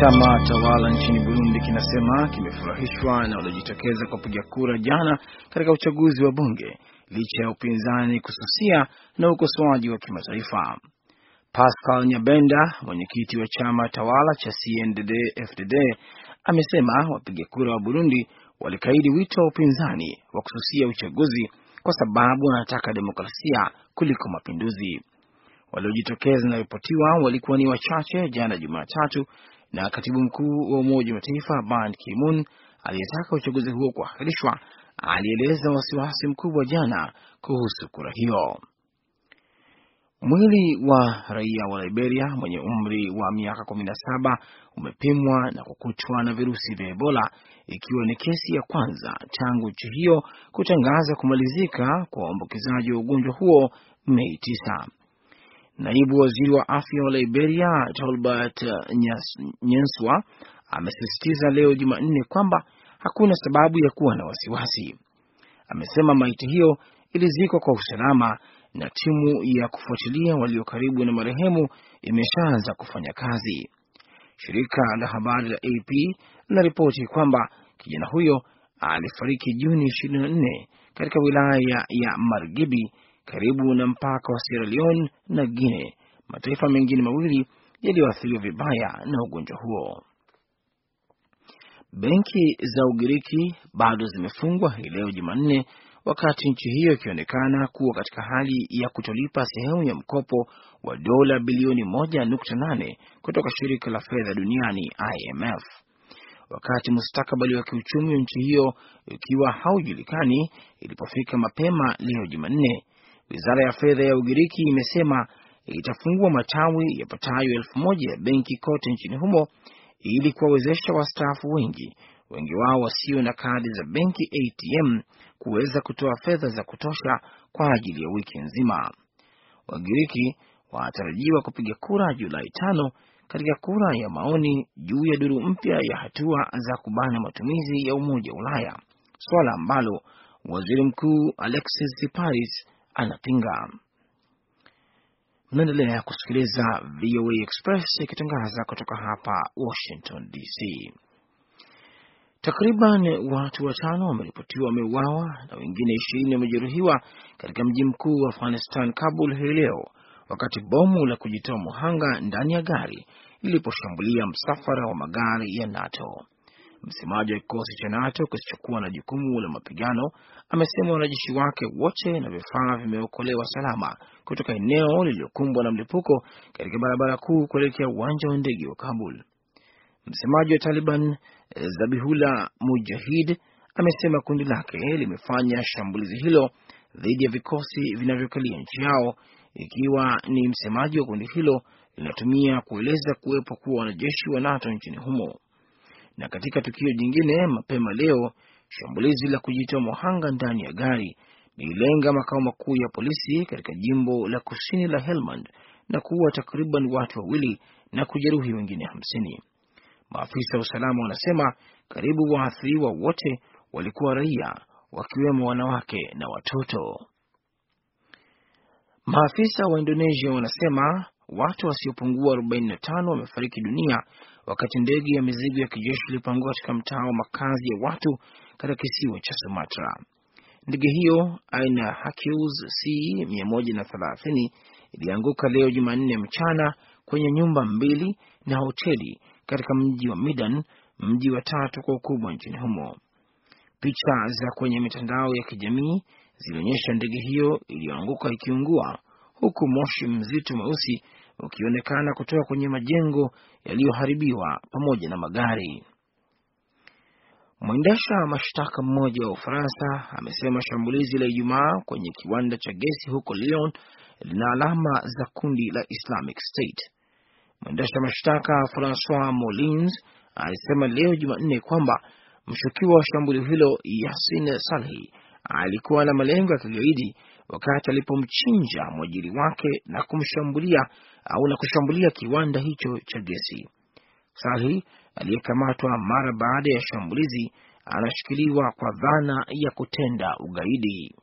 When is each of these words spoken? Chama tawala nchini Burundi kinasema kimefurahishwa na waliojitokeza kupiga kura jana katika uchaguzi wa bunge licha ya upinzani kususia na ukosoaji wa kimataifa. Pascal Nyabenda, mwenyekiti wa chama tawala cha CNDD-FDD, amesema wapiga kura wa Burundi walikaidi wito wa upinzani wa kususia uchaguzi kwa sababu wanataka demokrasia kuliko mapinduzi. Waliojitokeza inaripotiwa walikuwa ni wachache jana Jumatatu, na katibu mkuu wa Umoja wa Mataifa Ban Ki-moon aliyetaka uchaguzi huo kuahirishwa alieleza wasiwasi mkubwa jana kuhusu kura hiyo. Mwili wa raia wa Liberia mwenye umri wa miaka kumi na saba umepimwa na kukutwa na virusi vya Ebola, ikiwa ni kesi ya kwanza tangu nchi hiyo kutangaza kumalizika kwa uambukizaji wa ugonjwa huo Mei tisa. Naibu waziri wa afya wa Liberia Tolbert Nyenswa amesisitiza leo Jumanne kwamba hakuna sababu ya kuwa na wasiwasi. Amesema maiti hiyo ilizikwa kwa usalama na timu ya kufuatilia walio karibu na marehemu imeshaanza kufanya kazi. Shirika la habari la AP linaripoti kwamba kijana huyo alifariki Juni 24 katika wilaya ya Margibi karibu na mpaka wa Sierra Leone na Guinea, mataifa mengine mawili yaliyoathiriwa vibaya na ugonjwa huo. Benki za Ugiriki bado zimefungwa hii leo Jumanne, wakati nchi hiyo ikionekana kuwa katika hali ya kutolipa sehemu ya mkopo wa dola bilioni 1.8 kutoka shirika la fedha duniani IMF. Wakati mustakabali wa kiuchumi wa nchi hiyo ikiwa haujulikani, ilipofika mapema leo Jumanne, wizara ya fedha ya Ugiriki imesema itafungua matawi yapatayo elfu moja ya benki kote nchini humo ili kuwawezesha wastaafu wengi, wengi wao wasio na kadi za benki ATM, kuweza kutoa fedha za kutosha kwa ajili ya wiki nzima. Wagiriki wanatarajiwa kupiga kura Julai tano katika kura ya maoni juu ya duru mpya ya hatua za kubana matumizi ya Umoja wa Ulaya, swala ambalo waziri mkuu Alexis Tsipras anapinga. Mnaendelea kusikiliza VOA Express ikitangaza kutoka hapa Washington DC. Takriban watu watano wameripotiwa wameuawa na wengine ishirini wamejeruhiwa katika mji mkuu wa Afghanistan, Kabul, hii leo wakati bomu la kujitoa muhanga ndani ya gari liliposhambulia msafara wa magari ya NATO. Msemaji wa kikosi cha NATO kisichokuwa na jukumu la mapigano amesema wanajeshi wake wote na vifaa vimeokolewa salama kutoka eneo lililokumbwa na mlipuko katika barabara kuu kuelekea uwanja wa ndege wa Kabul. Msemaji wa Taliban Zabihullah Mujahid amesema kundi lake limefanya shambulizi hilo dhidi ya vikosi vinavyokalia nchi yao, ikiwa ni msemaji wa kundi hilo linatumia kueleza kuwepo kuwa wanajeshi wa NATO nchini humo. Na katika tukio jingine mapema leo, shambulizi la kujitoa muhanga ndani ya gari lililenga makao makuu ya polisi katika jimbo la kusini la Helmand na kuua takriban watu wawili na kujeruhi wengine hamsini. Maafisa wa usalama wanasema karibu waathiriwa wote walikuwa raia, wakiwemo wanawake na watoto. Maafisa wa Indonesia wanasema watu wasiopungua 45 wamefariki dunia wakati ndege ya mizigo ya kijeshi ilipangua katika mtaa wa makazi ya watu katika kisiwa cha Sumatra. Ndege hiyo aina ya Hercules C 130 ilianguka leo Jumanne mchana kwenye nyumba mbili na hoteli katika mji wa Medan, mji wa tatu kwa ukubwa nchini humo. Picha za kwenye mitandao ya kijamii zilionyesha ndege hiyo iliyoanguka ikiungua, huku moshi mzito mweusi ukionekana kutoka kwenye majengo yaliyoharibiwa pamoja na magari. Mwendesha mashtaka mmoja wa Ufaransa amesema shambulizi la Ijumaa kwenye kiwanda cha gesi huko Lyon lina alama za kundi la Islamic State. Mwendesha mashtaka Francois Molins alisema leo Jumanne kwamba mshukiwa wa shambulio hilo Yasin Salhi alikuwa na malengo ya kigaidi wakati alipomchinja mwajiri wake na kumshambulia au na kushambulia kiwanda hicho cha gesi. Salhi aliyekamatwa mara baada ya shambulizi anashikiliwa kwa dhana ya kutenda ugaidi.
Chama 0.00 0.38
tawala 0.48 0.90
nchini 0.90 1.18
Burundi 1.24 1.60
kinasema 1.60 2.28
kimefurahishwa 2.28 3.28
na 3.28 3.36
waliojitokeza 3.36 4.06
kupiga 4.10 4.42
kura 4.50 4.78
jana 4.78 5.18
katika 5.50 5.72
uchaguzi 5.72 6.24
wa 6.24 6.32
bunge 6.32 6.78
licha 7.10 7.42
ya 7.42 7.50
upinzani 7.50 8.20
kususia 8.20 8.86
na 9.18 9.30
ukosoaji 9.30 9.90
wa 9.90 9.98
kimataifa. 9.98 10.78
Pascal 11.52 12.06
Nyabenda, 12.06 12.74
mwenyekiti 12.82 13.38
wa 13.40 13.46
chama 13.48 13.88
tawala 13.88 14.34
cha 14.38 14.50
CNDD-FDD, 14.50 15.74
amesema 16.44 17.08
wapiga 17.12 17.44
kura 17.50 17.72
wa 17.72 17.80
Burundi 17.80 18.26
walikaidi 18.60 19.10
wito 19.10 19.40
wa 19.40 19.48
upinzani 19.48 20.18
wa 20.32 20.42
kususia 20.42 20.88
uchaguzi 20.88 21.50
kwa 21.82 21.92
sababu 21.92 22.46
wanataka 22.46 22.92
demokrasia 22.92 23.70
kuliko 23.94 24.28
mapinduzi. 24.28 25.00
Waliojitokeza 25.72 26.48
inaripotiwa 26.48 27.18
walikuwa 27.22 27.58
ni 27.58 27.66
wachache 27.66 28.28
jana 28.28 28.56
Jumatatu, 28.56 29.26
na 29.72 29.90
katibu 29.90 30.20
mkuu 30.20 30.72
wa 30.72 30.78
Umoja 30.80 31.12
wa 31.14 31.20
Mataifa 31.20 31.62
Ban 31.68 31.92
Ki-moon 31.92 32.44
aliyetaka 32.84 33.36
uchaguzi 33.36 33.70
huo 33.70 33.90
kuahirishwa 33.92 34.60
alieleza 35.02 35.70
wasiwasi 35.70 36.26
mkubwa 36.26 36.64
jana 36.64 37.12
kuhusu 37.40 37.88
kura 37.92 38.10
hiyo. 38.14 38.58
Mwili 40.22 40.86
wa 40.86 41.24
raia 41.28 41.66
wa 41.70 41.84
Liberia 41.84 42.26
mwenye 42.36 42.58
umri 42.58 43.10
wa 43.10 43.32
miaka 43.32 43.64
kumi 43.64 43.84
na 43.84 43.94
saba 43.94 44.38
umepimwa 44.76 45.50
na 45.50 45.64
kukutwa 45.64 46.22
na 46.22 46.34
virusi 46.34 46.74
vya 46.74 46.88
Ebola, 46.88 47.30
ikiwa 47.66 48.06
ni 48.06 48.16
kesi 48.16 48.54
ya 48.54 48.62
kwanza 48.62 49.14
tangu 49.32 49.70
nchi 49.70 49.88
hiyo 49.88 50.22
kutangaza 50.52 51.14
kumalizika 51.14 52.06
kwa 52.10 52.22
uambukizaji 52.24 52.92
wa 52.92 53.00
ugonjwa 53.00 53.34
huo 53.34 53.70
Mei 54.06 54.38
tisa. 54.40 54.86
Naibu 55.78 56.16
waziri 56.16 56.50
wa 56.50 56.68
afya 56.68 57.02
wa 57.04 57.10
Liberia 57.10 57.68
Tolbert 57.94 58.62
Nyenswa 59.62 60.22
amesisitiza 60.70 61.50
leo 61.50 61.74
Jumanne 61.74 62.24
kwamba 62.28 62.64
hakuna 62.98 63.34
sababu 63.34 63.78
ya 63.84 63.90
kuwa 63.90 64.16
na 64.16 64.24
wasiwasi. 64.24 64.96
Amesema 65.68 66.14
maiti 66.14 66.46
hiyo 66.46 66.78
ilizikwa 67.12 67.60
kwa 67.60 67.72
usalama 67.74 68.38
na 68.74 68.90
timu 68.90 69.44
ya 69.44 69.68
kufuatilia 69.68 70.36
walio 70.36 70.64
karibu 70.64 71.04
na 71.04 71.12
marehemu 71.12 71.68
imeshaanza 72.02 72.74
kufanya 72.74 73.12
kazi. 73.12 73.70
Shirika 74.36 74.82
la 75.00 75.06
habari 75.06 75.48
la 75.48 75.56
AP 75.56 76.16
linaripoti 76.48 77.06
kwamba 77.06 77.48
kijana 77.76 78.06
huyo 78.10 78.42
alifariki 78.80 79.52
Juni 79.54 79.84
24 80.04 80.66
katika 80.94 81.20
wilaya 81.20 81.84
ya 81.88 82.14
Margibi 82.18 82.92
karibu 83.30 83.74
na 83.74 83.86
mpaka 83.86 84.32
wa 84.32 84.38
Sierra 84.38 84.66
Leone 84.66 85.10
na 85.28 85.46
Guinea, 85.46 85.92
mataifa 86.28 86.68
mengine 86.68 87.02
mawili 87.02 87.46
yaliyoathiriwa 87.82 88.40
vibaya 88.42 89.00
na 89.06 89.22
ugonjwa 89.26 89.58
huo. 89.62 90.02
Benki 91.92 92.56
za 92.60 92.86
Ugiriki 92.86 93.54
bado 93.74 94.06
zimefungwa 94.06 94.70
hii 94.74 94.88
leo 94.88 95.10
Jumanne, 95.10 95.66
wakati 96.04 96.50
nchi 96.50 96.68
hiyo 96.70 96.92
ikionekana 96.92 97.68
kuwa 97.72 97.94
katika 97.94 98.22
hali 98.22 98.66
ya 98.70 98.88
kutolipa 98.88 99.44
sehemu 99.46 99.82
ya 99.82 99.94
mkopo 99.94 100.46
wa 100.82 100.96
dola 100.96 101.38
bilioni 101.40 101.82
1.8 101.84 102.96
kutoka 103.22 103.50
shirika 103.50 103.90
la 103.90 104.00
fedha 104.00 104.34
duniani 104.34 104.90
IMF. 105.18 105.62
Wakati 106.50 106.90
mustakabali 106.90 107.54
wa 107.54 107.62
kiuchumi 107.62 108.14
wa 108.14 108.20
nchi 108.20 108.40
hiyo 108.40 108.74
ikiwa 109.06 109.52
haujulikani, 109.52 110.50
ilipofika 110.80 111.38
mapema 111.38 111.96
leo 111.98 112.26
Jumanne, 112.26 112.84
wizara 113.30 113.64
ya 113.64 113.72
fedha 113.72 114.04
ya 114.04 114.16
Ugiriki 114.16 114.62
imesema 114.62 115.26
itafungua 115.66 116.30
matawi 116.30 116.84
yapatayo 116.98 117.50
elfu 117.54 117.78
moja 117.78 118.10
ya 118.10 118.16
benki 118.16 118.56
kote 118.56 118.90
nchini 118.92 119.16
humo 119.16 119.46
ili 120.00 120.32
kuwawezesha 120.32 120.92
wastaafu 120.92 121.48
wengi, 121.48 121.96
wengi 122.30 122.54
wao 122.54 122.80
wasio 122.80 123.22
na 123.22 123.32
kadi 123.32 123.68
za 123.68 123.84
benki 123.84 124.24
ATM, 124.24 125.00
kuweza 125.38 125.80
kutoa 125.80 126.12
fedha 126.24 126.48
za 126.48 126.64
kutosha 126.64 127.20
kwa 127.52 127.72
ajili 127.74 128.02
ya 128.02 128.08
wiki 128.08 128.38
nzima. 128.38 128.90
Wagiriki 129.68 130.36
wanatarajiwa 130.72 131.42
kupiga 131.42 131.74
kura 131.80 132.14
Julai 132.14 132.50
tano 132.50 132.90
katika 133.28 133.54
kura 133.60 133.96
ya 133.96 134.08
maoni 134.08 134.66
juu 134.76 135.04
ya 135.06 135.16
duru 135.18 135.40
mpya 135.40 135.78
ya 135.82 135.96
hatua 135.96 136.48
za 136.52 136.76
kubana 136.76 137.20
matumizi 137.20 137.88
ya 137.88 137.94
Umoja 137.94 138.32
wa 138.32 138.38
Ulaya, 138.38 138.76
swala 139.18 139.52
ambalo 139.52 140.00
waziri 140.44 140.82
mkuu 140.82 141.32
Alexis 141.36 141.94
Tsipras 141.96 142.66
anapinga. 142.98 143.68
Mnaendelea 145.52 146.02
kusikiliza 146.02 146.64
VOA 147.00 147.34
Express 147.42 147.84
ikitangaza 148.00 148.64
kutoka 148.64 148.96
hapa 148.96 149.50
Washington 149.56 150.28
DC. 150.30 150.92
Takriban 152.40 153.06
watu 153.32 153.64
watano 153.64 154.06
wameripotiwa 154.08 154.66
wameuawa 154.66 155.38
na 155.50 155.56
wengine 155.56 155.94
ishirini 155.94 156.34
wamejeruhiwa 156.34 157.00
katika 157.36 157.64
mji 157.64 157.84
mkuu 157.84 158.14
wa 158.22 158.28
Afghanistan, 158.34 158.92
Kabul, 158.92 159.36
hii 159.36 159.52
leo 159.52 159.84
wakati 160.28 160.60
bomu 160.60 161.06
la 161.06 161.16
kujitoa 161.16 161.58
muhanga 161.58 162.20
ndani 162.20 162.52
ya 162.52 162.62
gari 162.62 163.06
liliposhambulia 163.42 164.26
msafara 164.26 164.86
wa 164.86 164.94
magari 164.94 165.54
ya 165.56 165.66
NATO. 165.66 166.26
Msemaji 166.82 167.32
wa 167.32 167.40
kikosi 167.40 167.76
cha 167.76 167.88
NATO 167.88 168.26
kisichokuwa 168.26 168.80
na 168.80 168.90
jukumu 168.90 169.40
la 169.40 169.48
mapigano 169.48 170.10
amesema 170.48 170.92
wanajeshi 170.92 171.32
wake 171.32 171.66
wote 171.78 172.20
na 172.20 172.30
vifaa 172.30 172.76
vimeokolewa 172.76 173.44
salama 173.44 173.96
kutoka 174.24 174.52
eneo 174.54 175.04
lililokumbwa 175.04 175.64
na 175.64 175.70
mlipuko 175.70 176.24
katika 176.52 176.78
barabara 176.78 177.16
kuu 177.16 177.46
kuelekea 177.46 177.88
uwanja 177.88 178.28
wa 178.28 178.36
ndege 178.36 178.66
wa 178.66 178.74
Kabul. 178.74 179.22
Msemaji 180.06 180.52
wa 180.52 180.58
Taliban 180.58 181.16
Zabihullah 181.78 182.50
Mujahid 182.60 183.38
amesema 183.74 184.20
kundi 184.20 184.44
lake 184.44 184.78
limefanya 184.78 185.62
shambulizi 185.64 186.16
hilo 186.16 186.50
dhidi 186.94 187.24
ya 187.24 187.30
vikosi 187.30 187.80
vinavyokalia 187.98 188.58
nchi 188.58 188.82
yao, 188.82 189.14
ikiwa 189.54 190.20
ni 190.28 190.48
msemaji 190.48 191.00
wa 191.00 191.06
kundi 191.06 191.26
hilo 191.34 191.62
linatumia 191.96 192.60
kueleza 192.60 193.14
kuwepo 193.20 193.56
kuwa 193.56 193.80
wanajeshi 193.80 194.30
wa 194.34 194.40
NATO 194.40 194.70
nchini 194.70 194.96
humo. 194.96 195.34
Na 196.18 196.28
katika 196.28 196.60
tukio 196.60 196.92
jingine 196.92 197.46
mapema 197.46 197.92
leo, 197.92 198.32
shambulizi 198.68 199.26
la 199.26 199.38
kujitoa 199.38 199.80
muhanga 199.80 200.30
ndani 200.30 200.62
ya 200.62 200.72
gari 200.72 201.16
lililenga 201.56 202.12
makao 202.12 202.40
makuu 202.40 202.76
ya 202.76 202.88
polisi 202.92 203.44
katika 203.46 203.72
jimbo 203.74 204.28
la 204.28 204.40
kusini 204.40 204.86
la 204.86 205.00
Helmand 205.00 205.48
na 205.88 206.00
kuua 206.00 206.30
takriban 206.32 206.86
watu 206.92 207.18
wawili 207.20 207.60
na 207.92 208.04
kujeruhi 208.04 208.52
wengine 208.52 208.84
hamsini. 208.84 209.42
Maafisa 210.10 210.56
wa 210.56 210.60
usalama 210.60 211.02
wanasema 211.02 211.52
karibu 211.88 212.22
waathiriwa 212.32 212.90
wote 212.90 213.40
walikuwa 213.72 214.14
raia, 214.14 214.54
wakiwemo 214.92 215.46
wanawake 215.46 216.10
na 216.14 216.28
watoto. 216.28 217.06
Maafisa 219.06 219.64
wa 219.72 219.78
Indonesia 219.78 220.30
wanasema 220.30 221.06
watu 221.28 221.66
wasiopungua 221.66 222.36
45 222.36 223.08
wamefariki 223.10 223.60
dunia 223.60 224.02
wakati 224.46 224.78
ndege 224.78 225.16
ya 225.16 225.22
mizigo 225.22 225.60
ya 225.60 225.66
kijeshi 225.68 226.02
ilipangua 226.08 226.52
katika 226.52 226.74
mtaa 226.74 227.06
wa 227.06 227.12
makazi 227.12 227.68
ya 227.74 227.78
watu 227.88 228.18
katika 228.56 228.74
kisiwa 228.82 229.20
cha 229.20 229.34
Sumatra. 229.34 229.96
Ndege 230.66 230.88
hiyo 230.88 231.38
aina 231.52 231.86
ya 231.86 231.92
Hercules 231.92 232.64
C 232.82 232.90
130 233.24 234.50
ilianguka 234.92 235.48
leo 235.48 235.70
Jumanne 235.70 236.18
mchana 236.18 236.74
kwenye 237.04 237.32
nyumba 237.32 237.64
mbili 237.64 238.16
na 238.46 238.58
hoteli 238.58 239.20
katika 239.46 239.74
mji 239.74 240.08
wa 240.08 240.16
Medan, 240.16 240.62
mji 240.98 241.30
wa 241.30 241.42
tatu 241.42 241.80
kwa 241.82 241.94
ukubwa 241.94 242.32
nchini 242.32 242.58
humo. 242.58 242.96
Picha 243.80 244.26
za 244.26 244.46
kwenye 244.54 244.80
mitandao 244.80 245.34
ya 245.34 245.42
kijamii 245.48 246.02
zilionyesha 246.36 246.92
ndege 246.92 247.18
hiyo 247.20 247.60
iliyoanguka 247.68 248.28
ikiungua, 248.32 248.98
huku 249.34 249.68
moshi 249.68 250.06
mzito 250.06 250.56
mweusi 250.56 251.02
ukionekana 251.38 252.14
kutoka 252.14 252.44
kwenye 252.44 252.68
majengo 252.68 253.30
yaliyoharibiwa 253.64 254.60
pamoja 254.70 255.08
na 255.08 255.16
magari. 255.16 255.82
Mwendesha 257.60 258.14
mashtaka 258.26 258.82
mmoja 258.82 259.26
wa 259.26 259.32
Ufaransa 259.32 260.06
amesema 260.10 260.60
shambulizi 260.62 261.18
la 261.18 261.26
Ijumaa 261.26 261.80
kwenye 261.86 262.10
kiwanda 262.10 262.56
cha 262.56 262.72
gesi 262.72 263.10
huko 263.10 263.34
Lyon 263.34 263.72
lina 264.20 264.52
alama 264.52 265.00
za 265.04 265.26
kundi 265.34 265.70
la 265.70 265.84
Islamic 265.88 266.38
State. 266.40 266.90
Mwendesha 267.60 268.00
mashtaka 268.00 268.52
Francois 268.74 269.32
Molins 269.32 269.92
alisema 270.34 270.86
leo 270.88 271.16
Jumanne 271.16 271.60
kwamba 271.60 272.00
mshukiwa 272.46 272.94
wa 272.94 273.02
shambulio 273.12 273.44
hilo 273.44 273.78
Yasin 273.84 274.58
Salhi 274.58 275.12
alikuwa 275.44 276.04
na 276.04 276.14
malengo 276.14 276.52
ya 276.52 276.58
kigaidi 276.58 277.16
wakati 277.48 277.90
alipomchinja 277.90 278.84
mwajiri 278.96 279.30
wake 279.30 279.68
na 279.86 280.02
kumshambulia 280.02 280.80
au 281.24 281.46
na 281.46 281.56
kushambulia 281.56 282.10
kiwanda 282.10 282.60
hicho 282.60 282.98
cha 283.06 283.20
gesi. 283.20 283.68
Salhi 284.34 284.84
aliyekamatwa 285.14 285.98
mara 285.98 286.32
baada 286.32 286.74
ya 286.74 286.80
shambulizi 286.80 287.52
anashikiliwa 287.84 288.72
kwa 288.76 288.90
dhana 289.02 289.44
ya 289.48 289.70
kutenda 289.70 290.36
ugaidi. 290.38 291.14